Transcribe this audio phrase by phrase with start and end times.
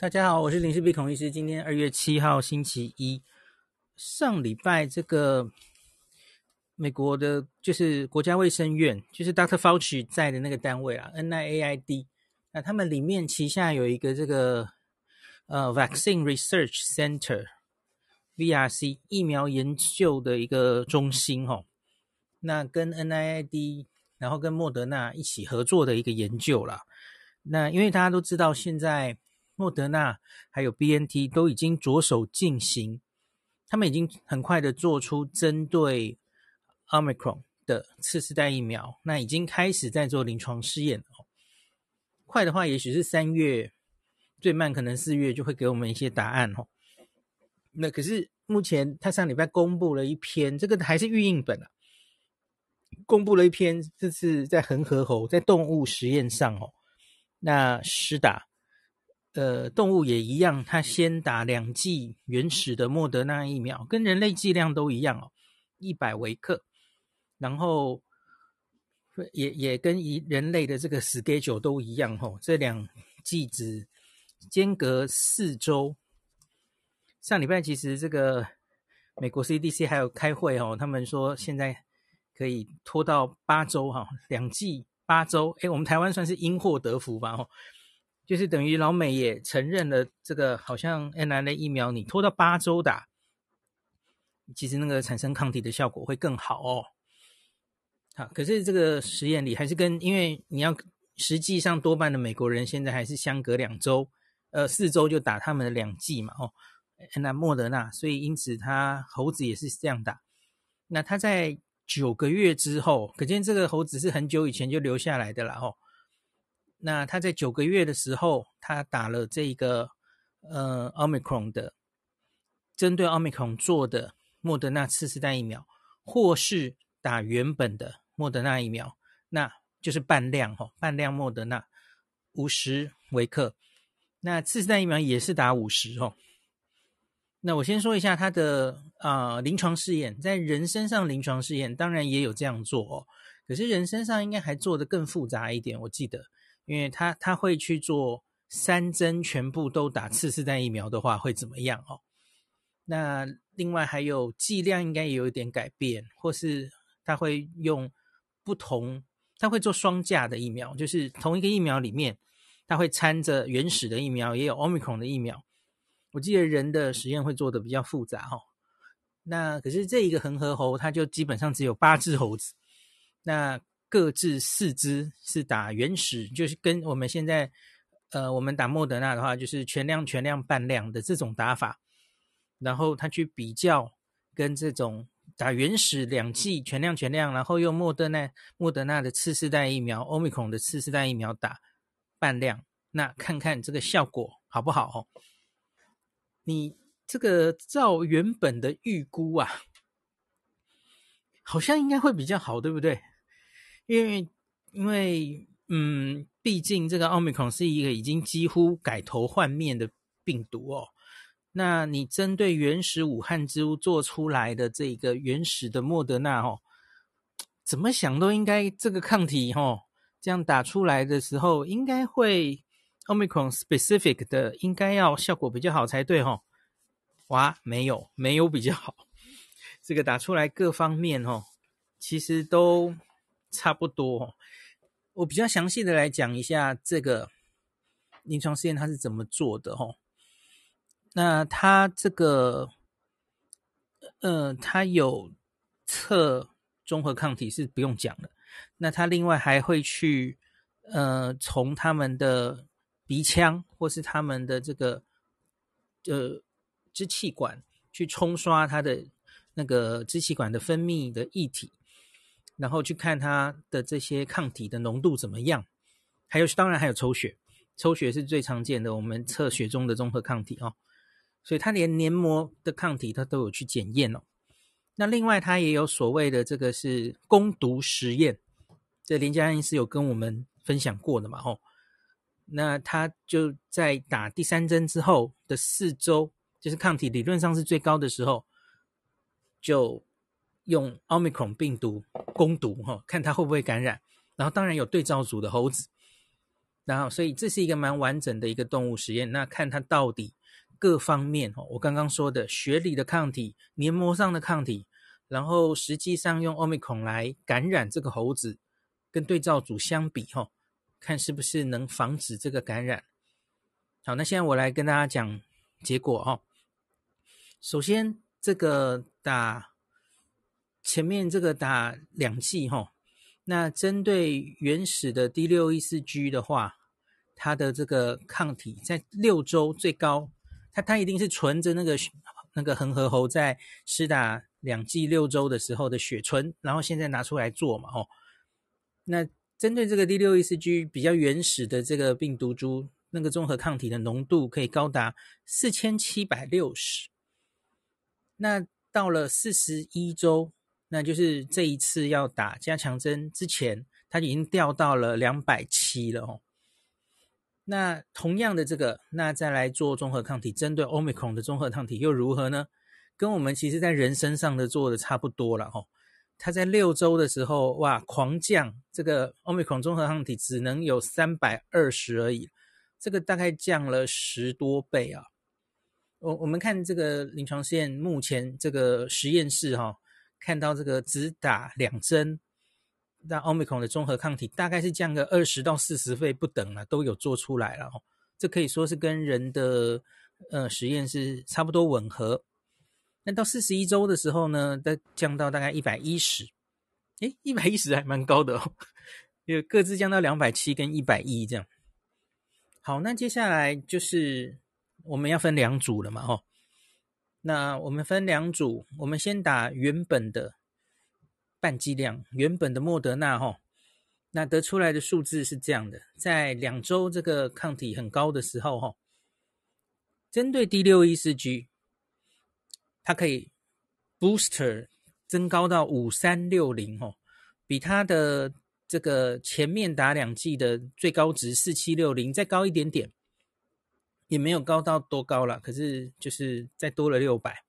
[0.00, 1.28] 大家好，我是林氏璧孔医师。
[1.28, 3.20] 今天二月七号星期一，
[3.96, 5.50] 上礼拜这个
[6.76, 9.56] 美国的，就是国家卫生院，就是 Dr.
[9.56, 12.06] Fauci 在的那个单位啊，NIAID。
[12.52, 14.68] 那他们里面旗下有一个这个
[15.46, 21.64] 呃 Vaccine Research Center，VRC 疫苗研究的一个中心哦。
[22.38, 23.86] 那跟 NIAID，
[24.16, 26.82] 然后跟莫德纳一起合作的一个研究啦。
[27.42, 29.18] 那因为大家都知道现在。
[29.58, 30.20] 莫德纳
[30.50, 33.00] 还有 BNT 都已经着手进行，
[33.66, 36.16] 他们已经很快的做出针对
[36.90, 41.26] Omicron 的次世代疫苗，那已经开始在做临床试验了。
[42.24, 43.72] 快的话，也许是三月，
[44.40, 46.68] 最慢可能四月就会给我们一些答案哦。
[47.72, 51.68] 那可是目前他上礼拜公布了一篇，这个还是预印本啊，
[53.06, 56.72] 公布了一篇，这次在恒河猴在动物实验上哦，
[57.40, 58.47] 那施打。
[59.34, 65.30] 呃，动物也一样，它先打两剂原始的莫德纳疫苗，跟人类剂量都一样哦，
[65.78, 66.64] 一百微克，
[67.36, 68.02] 然后
[69.32, 72.88] 也也跟一人类的这个 schedule 都一样哦，这两
[73.22, 73.86] 剂只
[74.50, 75.94] 间隔四周。
[77.20, 78.46] 上礼拜其实这个
[79.20, 81.84] 美国 CDC 还有开会哦，他们说现在
[82.34, 87.48] 可以拖到八周哈，两剂八周，诶，我们台湾算是因祸得福吧哦。
[88.28, 93.08] 就是等于老美也承认了这个，好像 mRNA 疫苗你拖到八周打，
[94.54, 96.84] 其实那个产生抗体的效果会更好哦。
[98.14, 100.76] 好，可是这个实验里还是跟，因为你要
[101.16, 104.10] 实际上多半的美国人现在还是相隔两周，
[104.50, 106.52] 呃，四周就打他们的两剂嘛，哦，
[107.22, 110.20] 那莫德纳，所以因此他猴子也是这样打。
[110.88, 115.76] 那他在九个月之后，可见这个猴子是很久以前就留下来的了，哦。
[116.80, 119.90] 那他在九个月的时候，他打了这个
[120.42, 121.74] 呃奥密克戎的，
[122.76, 125.66] 针对奥密克戎做的莫德纳次世代疫苗，
[126.04, 128.96] 或是打原本的莫德纳疫苗，
[129.30, 131.66] 那就是半量哈，半量莫德纳
[132.34, 133.56] 五十微克。
[134.20, 136.14] 那次世代疫苗也是打五十哦。
[137.40, 143.06] 那我先说一下他的啊、临床试验，在人身上临床试验当然也有这样做哦，
[143.46, 146.26] 可是人身上应该还做得更复杂一点，我记得。
[146.68, 152.00] 因为他他会去做三针全部都打次世代疫苗的话会怎么样哦？
[152.84, 156.70] 那另外还有剂量应该也有一点改变，或是
[157.04, 157.90] 他会用
[158.44, 159.02] 不同，
[159.38, 162.18] 他会做双价的疫苗，就是同一个疫苗里面，
[162.66, 165.42] 他会掺着原始的疫苗，也有 Omicron 的疫苗。
[166.12, 168.40] 我记得人的实验会做的比较复杂哦。
[169.22, 172.54] 那可是这一个恒河猴，它就基本上只有八只猴子。
[173.22, 177.50] 那各自四支是打原始，就是跟我们现在，
[178.10, 181.80] 呃，我们打莫德纳的话，就是全量、全量、半量的这种打法。
[182.58, 183.92] 然后他去比较
[184.34, 191.60] 跟这种打原始两剂全量、全量，然后用莫德纳、莫德纳的次世代疫苗、欧米孔的次世代疫苗打
[192.18, 194.90] 半量，那看看这个效果好不好？
[194.90, 195.06] 哦，
[196.44, 199.48] 你这个照原本的预估啊，
[201.42, 203.00] 好像应该会比较好，对不对？
[203.88, 204.28] 因为，
[204.72, 209.88] 因为，嗯，毕竟这个奥密克戎是一个已经几乎改头换面的
[210.22, 210.88] 病毒哦。
[211.52, 216.60] 那你针对原始武汉之屋做出来的这个原始的莫德纳哦，
[217.64, 219.80] 怎么想都应该这个抗体哦，
[220.20, 222.62] 这样打出来的时候，应该会
[223.06, 226.42] 奥密克戎 specific 的，应该要效果比较好才对哦。
[227.28, 228.94] 哇，没有，没有比较好，
[229.82, 231.44] 这个打出来各方面哦，
[231.98, 232.94] 其实都。
[233.50, 234.36] 差不多，
[235.14, 237.28] 我比较详细的来讲一下这个
[238.22, 239.96] 临床试验它是怎么做的哦。
[241.14, 242.68] 那它这个，
[244.20, 245.32] 呃，它有
[245.86, 246.50] 测
[246.84, 248.30] 中和抗体是不用讲的。
[248.76, 250.38] 那它另外还会去，
[250.92, 252.66] 呃，从他们的
[253.06, 255.02] 鼻腔或是他们的这个，
[256.06, 256.42] 呃，
[256.92, 259.04] 支气管去冲刷它的
[259.54, 261.72] 那个支气管的分泌的液体。
[262.58, 265.64] 然后去看它的这些抗体的浓度怎么样，
[266.26, 267.38] 还有当然还有抽血，
[267.76, 270.74] 抽血是最常见的，我们测血中的综合抗体哦。
[271.44, 274.22] 所以它连黏膜的抗体它都有去检验哦。
[274.96, 278.36] 那另外它也有所谓的这个是攻毒实验，
[279.04, 281.40] 这林佳音是有跟我们分享过的嘛？
[281.44, 281.60] 哦，
[282.46, 288.44] 那他就在打第三针之后的四周，就是抗体理论上是最高的时候，
[289.60, 290.04] 就。
[290.68, 292.04] 用奥密克戎病毒
[292.34, 294.00] 攻毒哈，看它会不会感染。
[294.36, 295.88] 然后当然有对照组的猴子，
[296.84, 299.32] 然后所以这是一个蛮完整的一个动物实验。
[299.32, 300.34] 那看它到底
[300.78, 304.86] 各方面哦，我刚刚说的血里的抗体、黏膜上的抗体，
[305.26, 308.58] 然后实际上用 Omicron 来感染这个猴子，
[309.10, 310.50] 跟对照组相比哈，
[311.00, 313.04] 看是不是能防止这个感染。
[314.04, 315.40] 好，那现在我来跟大家讲
[315.82, 316.42] 结果哈。
[317.60, 319.70] 首先，这个打
[320.88, 322.94] 前面这个打两剂哈，
[323.44, 326.78] 那针对原始的 D 六一四 G 的话，
[327.36, 330.30] 它的这个抗体在六周最高，
[330.72, 331.94] 它它一定是存着那个
[332.54, 338.08] 那个恒河猴在施打两剂六周的时候的血存，然后现在拿出来做嘛哦。
[339.04, 345.14] 那针对这个 D 六一四 G 比较原始的这个病毒株，那个综合抗体的浓度可以高达
[345.44, 347.10] 四千七百六十。
[348.36, 350.50] 那到了四十一周，
[350.88, 356.40] 那就是这一次要打加强针之前，它已经掉到了两百七了哦。
[357.64, 362.66] 那同样的这个，那再来做综合抗体，针对 Omicron 的综合抗体又如何呢？
[363.16, 365.86] 跟我们其实在人身上的做的差不多了哦。
[366.38, 372.48] 它在六周的时候，哇，狂降，这个 Omicron 综合抗体只能有三百二十而已，
[372.98, 375.24] 这个大概降了十多倍啊。
[376.20, 379.96] 我我们看这个临床试验，目前这个实验室哈、
[380.40, 382.38] 看到这个只打两针，
[383.20, 388.02] 那 Omicron 的综合抗体大概是降个二十到四十倍不等了，都有做出来了哦。
[388.38, 390.02] 这可以说是跟人的
[390.50, 392.42] 呃实验是差不多吻合。
[393.24, 396.44] 那到四十一周的时候呢，再降到大概一百一十，
[397.20, 398.72] 诶，一百一十还蛮高的哦，
[399.46, 401.66] 有各自降到两百七跟一百一这样。
[402.82, 404.58] 好，那接下来就是。
[405.04, 406.44] 我们要分两组了嘛，吼。
[407.40, 410.54] 那我们分两组，我们先打原本的
[411.60, 413.56] 半剂量，原本的莫德纳，吼。
[414.32, 418.96] 那得出来的数字是这样的，在两周这个抗体很高的时候，吼，
[420.30, 421.68] 针对 D 六一四 G，
[423.02, 423.50] 它可以
[424.20, 424.88] booster
[425.26, 427.14] 增高到五三六零，吼，
[427.66, 428.52] 比它的
[428.86, 433.10] 这个前面打两剂的最高值四七六零再高一点点。
[434.28, 437.64] 也没有高到多高了，可是就是再多了六百。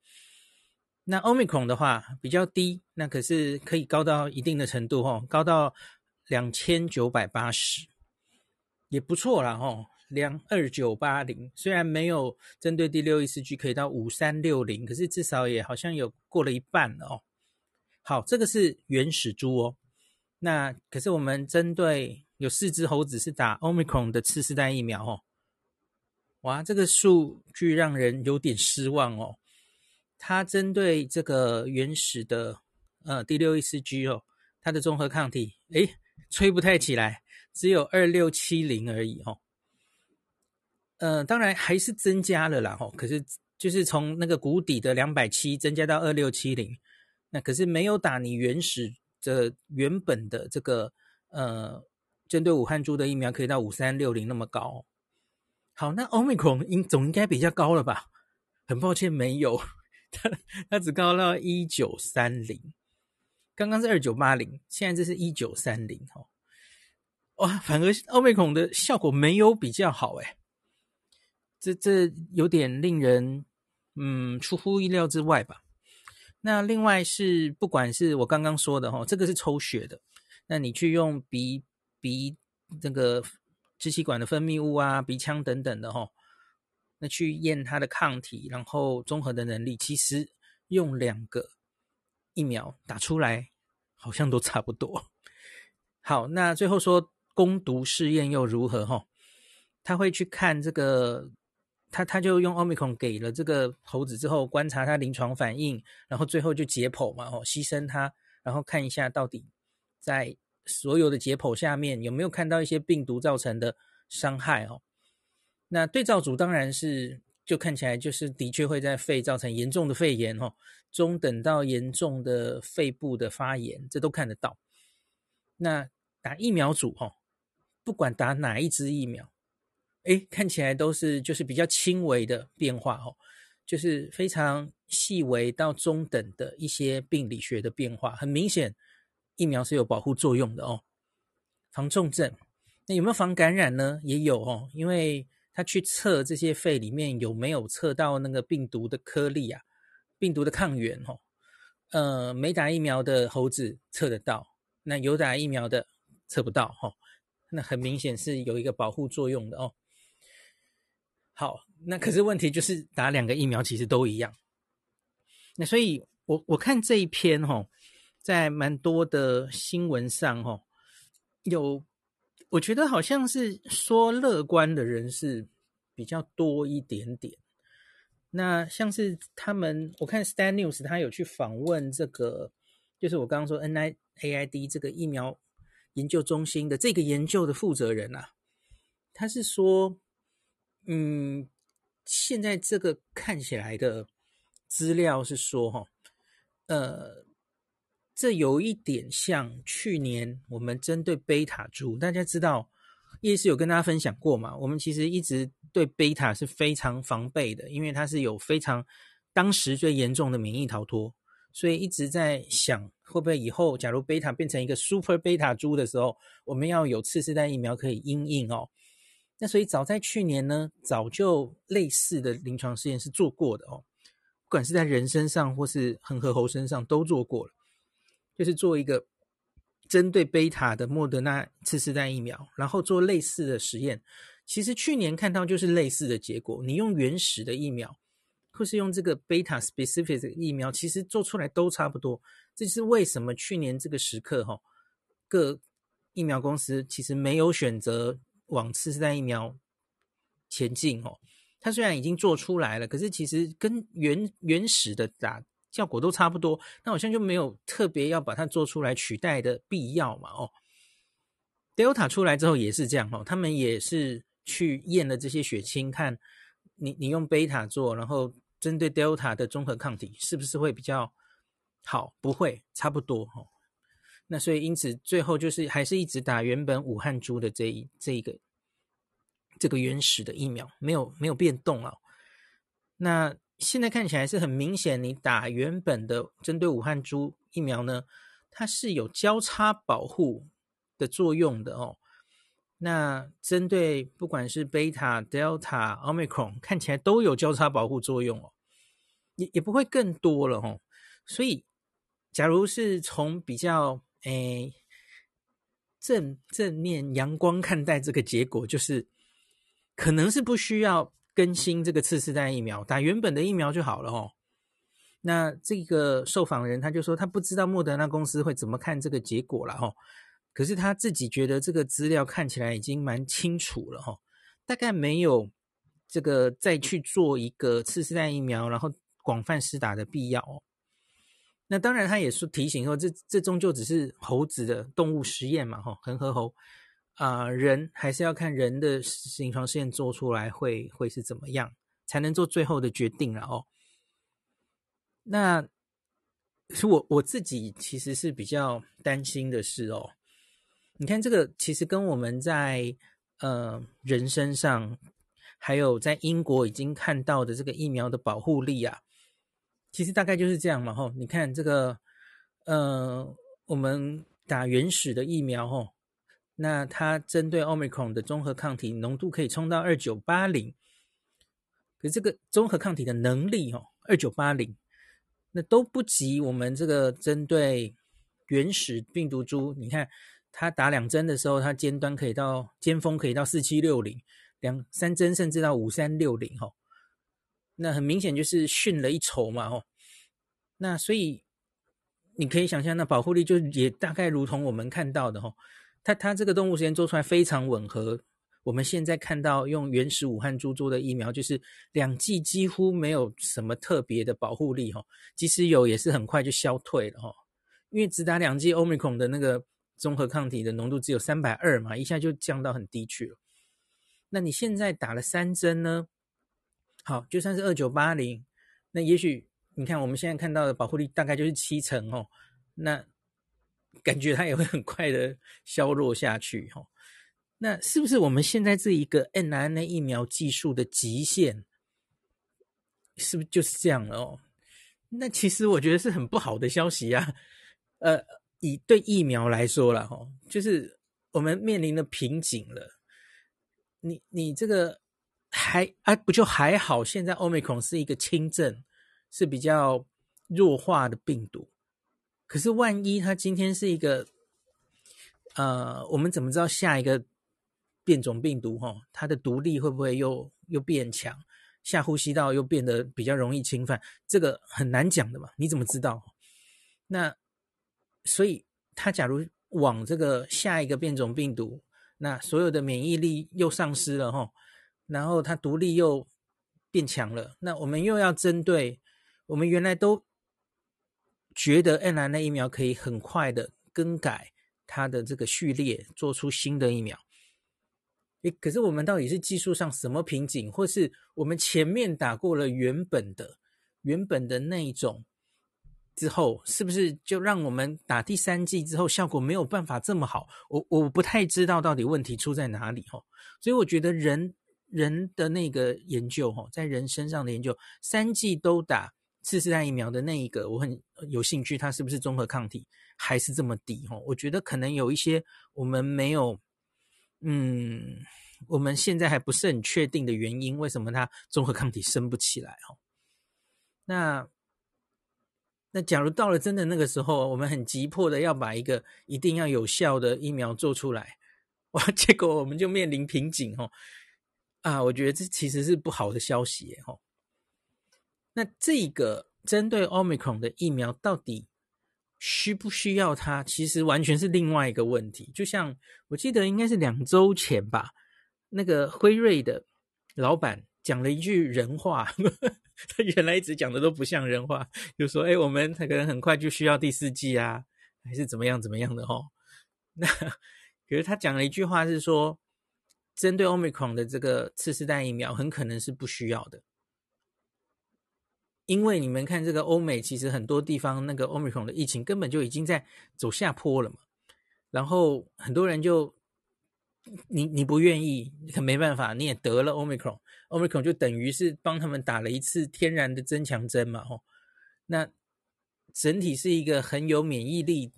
[1.05, 5.73] 那 Omicron 的话比较低，那可是可以高到一定的程度吼，高到
[6.27, 7.87] 两千九百八十，
[8.89, 11.51] 也不错啦吼，两二九八零。
[11.55, 17.23] 虽然没有针对 D614G 可以到五三六零，可是至少也好像有过了一半了哦。
[18.03, 19.75] 好，这个是原始猪哦。
[20.39, 25.21] 那可是我们针对有四只猴子是打 Omicron 的次世代疫苗哦。
[26.41, 29.37] 哇，这个数据让人有点失望哦。
[30.17, 32.59] 它针对这个原始的
[33.03, 34.23] 呃第六一四 G 哦，
[34.61, 35.95] 它的综合抗体诶，
[36.29, 37.21] 吹不太起来，
[37.53, 39.39] 只有二六七零而已哦。
[40.97, 43.23] 呃，当然还是增加了啦哦，可是
[43.57, 46.77] 就是从那个谷底的两百七增加到二六七零，
[47.29, 50.91] 那可是没有打你原始的原本的这个
[51.29, 51.81] 呃
[52.27, 54.85] 针对武汉猪的疫苗可以到五三六零那么高。
[55.79, 58.07] 好，那 Omicron 应总应该比较高了吧？
[58.67, 59.57] 很抱歉，没有，
[60.11, 60.29] 它
[60.69, 62.73] 它只高到一九三零，
[63.55, 66.27] 刚刚是二九八零，现在这是一九三零哦。
[67.35, 70.35] 哇，反而 Omicron 的效果没有比较好诶，
[71.61, 73.45] 这这有点令人
[73.95, 75.63] 嗯出乎意料之外吧？
[76.41, 80.01] 那另外是不管是我刚刚说的哈，这个是抽血的，
[80.47, 81.63] 那你去用鼻
[82.01, 82.35] 鼻
[82.81, 83.23] 那个。
[83.79, 86.11] 支气管的分泌物啊，鼻腔等等的齁，
[86.97, 90.29] 那去验它的抗体，然后综合的能力，其实
[90.67, 91.49] 用两个
[92.33, 93.49] 疫苗打出来，
[93.95, 95.09] 好像都差不多。
[96.01, 99.05] 好，那最后说攻毒试验又如何齁？
[99.81, 101.31] 他会去看这个，
[101.89, 109.45] 他他就用 Omicron 给了这个猴子之后，观察它临床反应，然后最后就解剖嘛，哦，牺牲它，然后看一下到底
[110.01, 110.35] 在。
[110.69, 113.75] 所有的解剖下面有没有看到一些病毒造成的
[114.07, 114.81] 伤害哦？
[115.67, 120.53] 那对照组当然是就看起来就是的确会在肺造成严重的肺炎哦，
[120.91, 124.57] 中等到严重的肺部的发炎，这都看得到。
[125.57, 125.89] 那
[126.21, 127.13] 打疫苗组哦，
[127.83, 129.31] 不管打哪一支疫苗，
[130.03, 133.15] 诶，看起来都是就是比较轻微的变化哦，
[133.65, 138.75] 就是非常细微到中等的一些病理学的变化，很明显。
[139.39, 140.83] 疫苗是有保护作用的哦，
[141.71, 142.35] 防重症。
[142.85, 144.01] 那有没有防感染呢？
[144.03, 149.61] 也有哦，因为他去测这些肺里面有没有测到那个病毒的颗粒啊，
[150.17, 151.21] 病毒的抗原哦。
[151.91, 154.45] 呃，没打疫苗的猴子测得到，
[154.83, 155.87] 那有打疫苗的
[156.27, 156.93] 测不到哈、哦。
[157.51, 159.73] 那很明显是有一个保护作用的哦。
[161.31, 164.35] 好，那可是问题就是打两个疫苗其实都一样。
[165.55, 167.69] 那所以我我看这一篇哈、哦，
[168.21, 170.61] 在蛮多的新闻上哈、哦，
[171.43, 171.83] 有
[172.49, 175.47] 我觉得好像是说乐观的人是
[175.95, 177.37] 比较多一点点。
[178.31, 182.51] 那像是他们，我看 Stan News 他有去访问这个，
[182.99, 185.39] 就是我刚刚说 NIAID 这个疫苗
[185.93, 188.33] 研究中心的这个研究的负责人啊，
[189.13, 189.97] 他是说，
[190.85, 191.49] 嗯，
[192.05, 194.07] 现在这个看起来的
[194.67, 195.83] 资料是说，哈，
[196.67, 197.25] 呃，
[198.19, 202.69] 这有一点像去年我们针对贝塔株，大家知道。
[203.21, 204.57] 叶师有跟大家分享过嘛？
[204.57, 208.85] 我们其实一直对贝塔是非常防备的，因为它是有非常
[209.31, 211.15] 当时最严重的免疫逃脱，
[211.53, 218.69] 所以一直在想会不会以后假如贝塔变成一个 super 贝塔株的时候，我们要有次世代疫苗可以因应哦。
[219.37, 223.81] 那所以早在去年呢，早就类似的临床试验是做过的哦，
[224.43, 227.53] 不管是在人身上或是恒河猴身上都做过了，
[228.39, 229.05] 就是做一个。
[229.87, 233.99] 针对贝塔的莫德纳次世代疫苗，然后做类似的实验，
[234.45, 236.63] 其实去年看到就是类似的结果。
[236.63, 237.97] 你用原始的疫苗，
[238.51, 242.21] 或是用这个贝塔 specific 的疫苗，其实做出来都差不多。
[242.55, 244.61] 这是为什么去年这个时刻，哈，
[245.27, 245.59] 各
[246.13, 249.57] 疫苗公司其实没有选择往次世代疫苗
[250.51, 251.17] 前进，哦。
[251.59, 255.43] 它虽然已经做出来了，可是其实跟原原始的打。
[255.71, 260.29] 效果都差不多，那好像就没有特别要把它做出来取代的必要嘛？
[260.31, 260.51] 哦
[261.75, 266.17] ，Delta 出来之后也是这样哦，他们也是去验了这些血清，看
[266.75, 271.13] 你你用贝塔做，然后针对 Delta 的综合抗体是不是会比较
[271.85, 272.13] 好？
[272.19, 273.47] 不会，差不多哦。
[274.27, 278.35] 那所以因此最后就是还是一直打原本武汉株的这一这一个
[279.59, 281.93] 这个原始的疫苗，没有没有变动啊。
[282.97, 283.35] 那。
[283.59, 288.05] 现在看起来是很明显，你打原本的针对武汉株疫苗呢，
[288.49, 290.47] 它是有交叉保护
[290.97, 291.97] 的作用的哦。
[292.77, 298.53] 那针对不管是贝塔、Delta、Omicron，看起来都有交叉保护作用哦，
[299.35, 300.79] 也也不会更多了哦。
[301.25, 301.65] 所以，
[302.31, 304.73] 假如是从比较诶
[305.99, 309.05] 正正面阳光看待这个结果，就是
[309.97, 311.13] 可能是不需要。
[311.39, 314.31] 更新这个次世代疫苗，打原本的疫苗就好了哦。
[315.21, 319.95] 那这个受访人他就说，他不知道莫德纳公司会怎么看这个结果了哦。
[320.51, 324.19] 可是他自己觉得这个资料看起来已经蛮清楚了哦，
[324.65, 325.49] 大概没有
[326.09, 328.91] 这个再去做一个次世代疫苗，然后
[329.23, 330.61] 广泛施打的必要哦。
[331.67, 336.53] 那当然，他也说提醒说，这这终究只是猴子的动物实验嘛，哈，恒河猴。
[337.19, 339.01] 啊、人还是要看人的
[339.39, 343.65] 临床试验做出来会会是怎么样，才能做最后的决定了哦。
[345.23, 345.67] 那
[346.69, 350.11] 是我我自己其实是比较担心的是哦，
[350.95, 352.95] 你看这个其实跟我们在
[353.41, 354.97] 呃人身上，
[355.57, 359.01] 还有在英国已经看到的这个疫苗的保护力啊，
[359.91, 361.09] 其实大概就是这样嘛吼。
[361.09, 361.99] 你看这个
[362.65, 363.35] 呃，
[363.65, 365.98] 我们打原始的疫苗吼。
[366.61, 370.73] 那它针对 Omicron 的综合抗体浓度可以冲到二九八零，
[371.97, 374.75] 可是这个综合抗体的能力哦，二九八零，
[375.53, 377.95] 那都不及我们这个针对
[378.47, 379.73] 原始病毒株。
[379.77, 380.09] 你看，
[380.51, 384.21] 它打两针的时候，它尖端可以到尖峰可以到四七六零，
[384.59, 386.73] 两三针甚至到五三六零哈。
[387.75, 389.85] 那很明显就是逊了一筹嘛哦。
[390.75, 391.41] 那所以
[392.35, 395.53] 你可以想象，那保护力就也大概如同我们看到的哈。
[396.03, 398.19] 它它这个动物实验做出来非常吻合，
[398.63, 405.03] 我们现在看到用原始武汉株做的疫苗，就是两剂几乎没有什么特别的保护力哈，
[405.35, 407.33] 即使有也是很快就消退了哈，
[407.89, 409.63] 因为只打两剂 Omicron 的那个
[409.97, 413.37] 综合抗体的浓度只有三百二嘛，一下就降到很低去了。
[414.29, 416.07] 那你现在打了三针呢？
[417.03, 418.45] 好，就算是二九八零，
[418.91, 422.25] 那也许你看我们现在看到的保护力大概就是七成哦，
[422.73, 423.05] 那。
[424.03, 426.85] 感觉它也会很快的削弱下去，哈。
[427.57, 431.65] 那是不是我们现在这一个 mRNA 疫苗技术的极限，
[433.17, 434.39] 是不是就是这样了哦？
[435.09, 437.33] 那其实我觉得是很不好的消息啊。
[437.97, 438.23] 呃，
[438.59, 440.97] 以对疫苗来说了，哈，就是
[441.31, 442.97] 我们面临的瓶颈了。
[443.99, 445.01] 你你这个
[445.49, 447.03] 还啊不就还好？
[447.03, 448.83] 现在 Omicron 是一个轻症，
[449.31, 450.05] 是比较
[450.47, 451.69] 弱化的病毒。
[452.49, 454.25] 可是万一他今天是一个，
[455.53, 457.23] 呃，我们怎么知道下一个
[458.03, 461.37] 变种病毒哈，它的毒力会不会又又变强？
[461.83, 465.47] 下呼吸道又变得比较容易侵犯，这个很难讲的嘛？
[465.57, 466.23] 你怎么知道？
[467.05, 467.35] 那
[468.23, 468.65] 所以
[468.95, 471.83] 他假如往这个下一个变种病毒，
[472.17, 474.51] 那所有的免疫力又丧失了哈，
[475.05, 476.27] 然后它毒力又
[476.89, 478.99] 变强了，那我们又要针对
[479.45, 480.25] 我们原来都
[481.59, 484.49] 觉得 n r n a 疫苗可以很快的更改
[484.87, 487.19] 它的这个序列，做出新的疫苗。
[488.43, 493.57] 诶，可是我们到底是技术上什么瓶颈，或是我们前面打过了原本的、
[494.03, 495.25] 原本的那一种
[496.15, 500.47] 之后，是不是就让我们打第三剂之后效果没有办法这么好？
[500.69, 503.21] 我我不太知道到底问题出在哪里哈。
[503.59, 504.55] 所以我觉得人
[504.87, 509.13] 人的那个研究哈，在人身上的研究，三剂都打
[509.49, 512.85] 次世代疫苗的那一个，我很有兴趣，它是不是综合抗体
[513.17, 514.17] 还是这么低哈？
[514.19, 516.59] 我觉得可能有一些我们没有。
[517.41, 518.17] 嗯，
[518.67, 522.73] 我们现在还不是很确定的原因，为什么它综合抗体升不起来？
[522.89, 522.99] 哦，
[524.03, 524.45] 那
[525.91, 531.37] 那假如到了真的那个时候，我们很急迫的要把一个一定要有效的疫苗做出来，
[531.91, 533.89] 哇，结果我们就面临瓶颈哦。
[534.81, 537.17] 啊，我觉得这其实是不好的消息哦。
[538.53, 541.67] 那这个针对 Omicron 的疫苗到底？
[542.41, 543.61] 需不需要它？
[543.65, 545.51] 其实完全是另外一个问题。
[545.53, 545.93] 就像
[546.29, 548.11] 我记得应该是两周前吧，
[548.69, 549.83] 那个辉瑞的
[550.35, 552.33] 老板讲了一句人话，
[553.09, 554.87] 他原来一直讲的都不像人话，
[555.17, 557.83] 就说：“哎，我们可能很快就需要第四剂啊，
[558.23, 559.47] 还是怎么样怎么样的哦。”
[560.15, 562.57] 那可是他讲了一句话是说，
[563.35, 566.81] 针对 Omicron 的这个次世代疫苗，很可能是不需要的。
[568.89, 573.05] 因为你们看这个欧美，其实很多地方那个 Omicron 的疫情根本就已经在
[573.35, 574.15] 走下坡了嘛。
[574.89, 576.35] 然后很多人就
[577.49, 584.23] 你你不愿意，可没办法，你也得了 Omicron，Omicron 就等于是帮他们打了一次天然的增强针嘛。
[584.25, 584.41] 吼，
[585.05, 585.29] 那
[586.11, 588.11] 整体是一个很有免疫力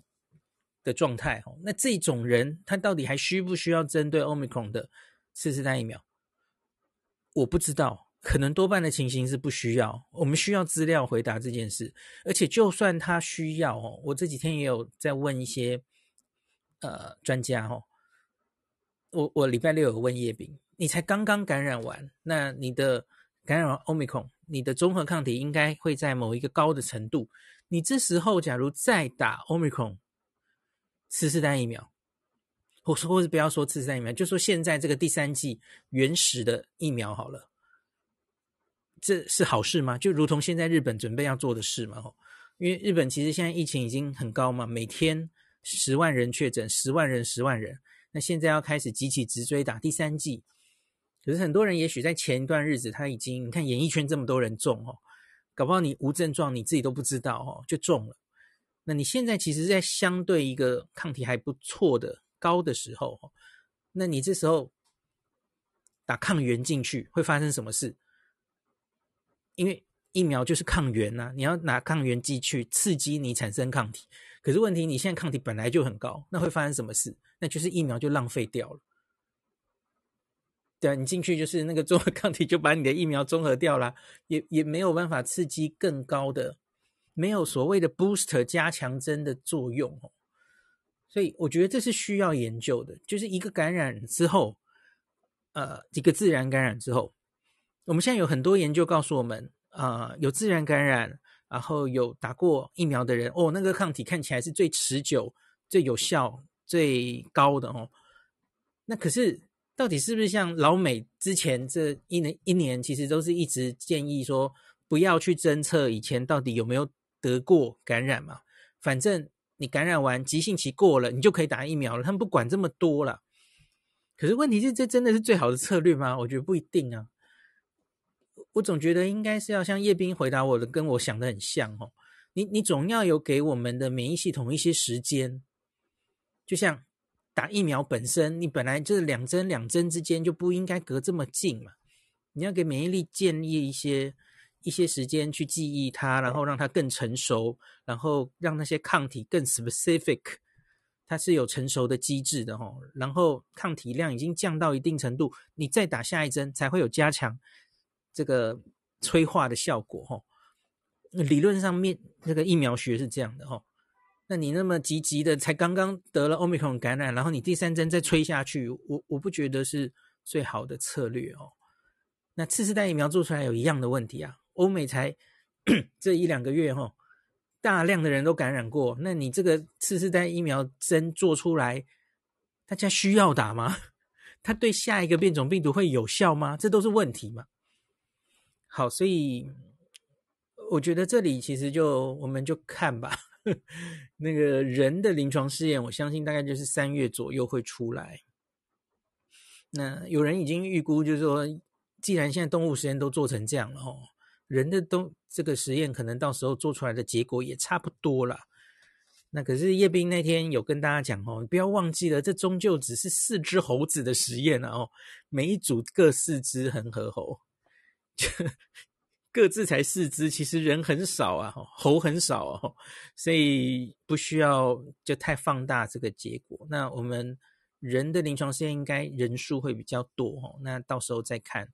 [0.86, 1.42] 的状态。
[1.42, 4.90] 吼，那这种人他到底还需不需要针对 Omicron 的
[5.34, 6.02] 次世代疫苗？
[7.34, 8.11] 我不知道。
[8.22, 11.92] 可能多半的情形是不需要，我们需要资料回答这件事。
[12.24, 15.82] 而且就算他需要哦，我这几天也有在问一些
[16.82, 17.84] 呃专家哦。
[19.10, 23.06] 我我礼拜六有问叶炳，你才刚刚感染完，那你的
[23.44, 27.28] 感染完 Omicron，你的综合抗体应该会在某一个高的程度。
[27.68, 29.98] 你这时候假如再打 Omicron
[31.10, 31.92] 次世代疫苗，
[32.84, 37.51] 或或是不要说次世代疫苗，就说现在这个第三季原始的疫苗好了。
[39.02, 39.98] 这是好事吗？
[39.98, 41.98] 就如同现在日本准备要做的事嘛，
[42.60, 45.28] 因为日本其实现在疫情已经很高嘛，每天
[45.64, 47.80] 十万人确诊，十万人，十万人。
[48.12, 50.44] 那现在要开始集体直追打第三剂，
[51.26, 54.96] 可是很多人也许在前一段日子他已经，你看演艺圈这么多人中哦，
[55.56, 58.16] 搞不好你无症状你自己都不知道哦，就中了。
[58.84, 63.20] 那你现在其实，在相对一个抗体还不错的高的时候，
[63.92, 64.72] 那你这时候
[66.06, 67.96] 打抗原进去会发生什么事？
[69.56, 74.08] 因为疫苗就是抗原呐、你要拿抗原剂去刺激你产生抗体，
[74.42, 77.16] 可是问题你现在抗体本来就很高，那会发生什么事？
[77.40, 78.80] 那就是疫苗就浪费掉了。
[80.80, 83.96] 对啊，你进去就是那个综合 抗体就把你的疫苗综合掉了，
[84.28, 86.58] 也也没有办法刺激更高的，
[87.14, 90.12] 没有所谓的 booster 加强针的作用哦。
[91.08, 94.58] 所以我觉得这是需要研究的，就是一个感染之后，
[95.54, 97.14] 呃，一个自然感染之后。
[97.86, 105.34] 我们现在有很多研究告诉我们，啊、呃，有自然感染，然后有打过疫苗的人，哦，那个抗体看起来是最持久、
[105.68, 107.90] 最有效、最高的哦。
[108.86, 109.42] 那可是
[109.76, 114.54] 到底是不是像老美之前这一年一年，其实都是一直建议说，
[114.88, 116.88] 不要去侦测以前到底有没有
[117.20, 118.42] 得过感染嘛？
[118.80, 122.04] 反正你感染完急性期过了，你就可以打疫苗了。
[122.04, 123.22] 他们不管这么多了。
[124.18, 126.18] 可是问题是，这真的是最好的策略吗？
[126.20, 127.08] 我觉得不一定啊。
[128.54, 131.92] 我总觉得应该是要像叶斌回答我的，跟我想的很像哦。
[132.34, 135.42] 你你总要有给我们的免疫系统一些时间，
[136.46, 136.84] 就像
[137.34, 141.74] 打疫苗本身，你本来就是两针两针之间就不应该隔这么近嘛。
[142.34, 144.14] 你要给免疫力建立一些
[144.64, 150.22] 一些时间去记忆它，然后让它更成熟，然后让那些抗体更 specific，
[151.08, 152.80] 它是有成熟的机制的哦。
[152.94, 157.38] 然后抗体量已经降到一定程度，你再打下一针才会有加强。
[158.14, 158.62] 这个
[159.02, 160.22] 催化的效果，哈，
[161.12, 163.64] 理论上面这个疫苗学是这样的，哈。
[164.28, 169.92] 那你那么急急的，才刚刚得了 Omicron 感染，然后你第三针再催下去，我我不觉得是
[170.24, 171.52] 最好的策略哦。
[172.36, 175.14] 那次世代疫苗做出来有一样的问题啊，欧美才
[176.00, 176.94] 这一两个月哈、哦，
[177.60, 181.84] 大量的人都感染过，那你这个次世代疫苗针做出来，
[182.66, 183.76] 大家需要打吗？
[184.42, 186.56] 它对下一个变种病毒会有效吗？
[186.56, 187.48] 这都是问题嘛。
[188.74, 189.52] 好，所以
[190.72, 193.12] 我觉得这里其实就我们就看吧。
[194.16, 198.22] 那个人的临床试验，我相信大概就是三月左右会出来。
[199.72, 201.46] 那有人已经预估，就是说，
[202.02, 203.98] 既然现在动物实验都做成这样了，哦，
[204.48, 208.38] 人的都这个实验可能到时候做出来的结果也差不多了。
[209.32, 214.90] 那可是叶斌那天有跟大家讲哦，你不要忘记了，这终究只是四只猴子的实验哦，
[215.28, 217.38] 每一组各四只恒河猴。
[219.34, 222.76] 各自才四只，其实人很少啊，猴很少哦，
[223.16, 226.68] 所以不需要就太放大这个结果。
[226.70, 227.40] 那我们
[227.80, 231.72] 人的临床试验应该人数会比较多哦，那到时候再看，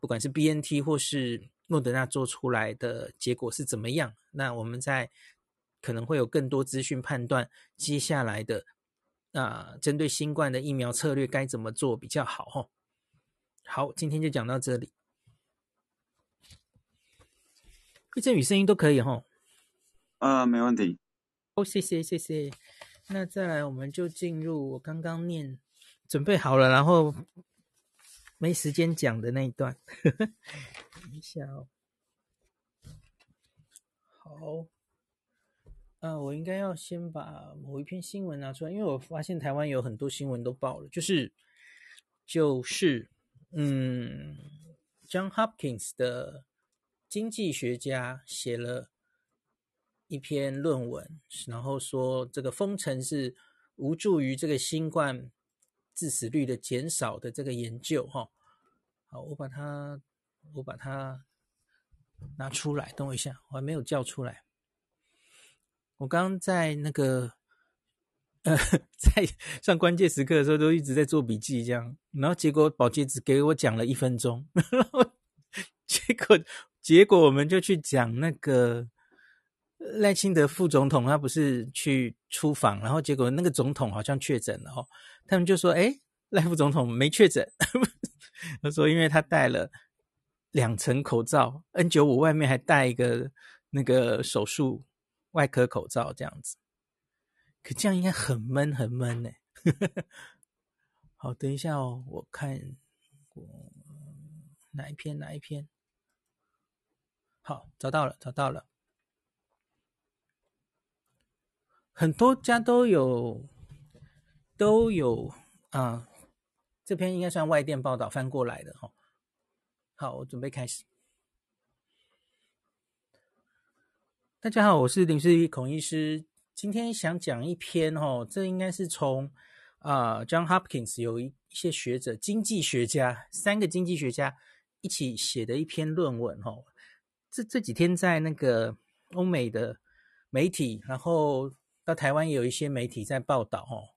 [0.00, 5.08] 不管是 BNT 或是莫德纳做出来的结果是怎么样，那我们在
[5.80, 8.66] 可能会有更多资讯判断接下来的
[9.34, 12.68] 啊，针对新冠的疫苗策略该怎么做比较好哦。
[13.66, 14.97] 好，今天就讲到这里。
[18.18, 19.22] 一阵雨声音都可以哈，
[20.18, 20.98] 啊、呃，没问题。
[21.54, 22.50] 哦，谢谢谢谢。
[23.10, 25.56] 那再来，我们就进入我刚刚念
[26.08, 27.14] 准备好了，然后
[28.36, 29.76] 没时间讲的那一段。
[30.02, 31.68] 等一下哦。
[34.08, 34.66] 好，
[36.00, 41.32] 啊、呃，我应该要先把某一篇新闻拿出来，因为我发现台湾有很多新闻都爆了，就是
[42.26, 43.08] 就是
[43.52, 44.36] 嗯
[45.06, 46.46] ，John Hopkins 的。
[47.08, 48.90] 经济学家写了
[50.08, 53.34] 一篇论文，然后说这个封城是
[53.76, 55.30] 无助于这个新冠
[55.94, 58.06] 致死率的减少的这个研究。
[58.06, 58.30] 哈，
[59.06, 60.02] 好，我把它
[60.54, 61.24] 我把它
[62.36, 64.44] 拿出来，等我一下，我还没有叫出来。
[65.96, 67.32] 我刚在那个
[68.42, 68.54] 呃，
[68.98, 69.26] 在
[69.62, 75.12] 上关键时刻的时候，都一直在做笔记，这样，然后结果保洁只给我讲了一分钟， 然后
[75.86, 76.38] 结果。
[76.88, 78.88] 结果我们就去讲那个
[79.76, 84.88] 赖清德副总统，他不是去出访，然后结果那个总统好像确诊了哦。
[85.26, 87.46] 他们就说：“哎，赖副总统没确诊。
[88.62, 89.70] ”他说：“因为他戴了
[90.52, 93.32] 两层口罩，N95 外面还戴一个
[93.68, 94.86] 那个手术
[95.32, 96.56] 外科口罩，这样子。
[97.62, 99.28] 可这样应该很闷，很闷呢。
[101.16, 102.58] ”好，等一下哦，我看
[103.34, 103.72] 我
[104.70, 105.68] 哪一篇，哪一篇。
[107.48, 108.66] 好，找到了，找到了。
[111.94, 113.48] 很多家都有，
[114.58, 115.32] 都有
[115.70, 116.10] 啊。
[116.84, 118.92] 这篇应该算外电报道翻过来的哈。
[119.94, 120.84] 好，我准备开始。
[124.40, 126.26] 大家好，我是林世一孔医师。
[126.54, 129.32] 今天想讲一篇哈，这应该是从
[129.78, 134.36] 啊 John Hopkins 有一些学者、经济学家，三个经济学家
[134.82, 136.52] 一起写的一篇论文哈。
[137.30, 138.76] 这这几天在那个
[139.14, 139.76] 欧美的
[140.30, 141.50] 媒体，然后
[141.84, 143.96] 到台湾也有一些媒体在报道哦。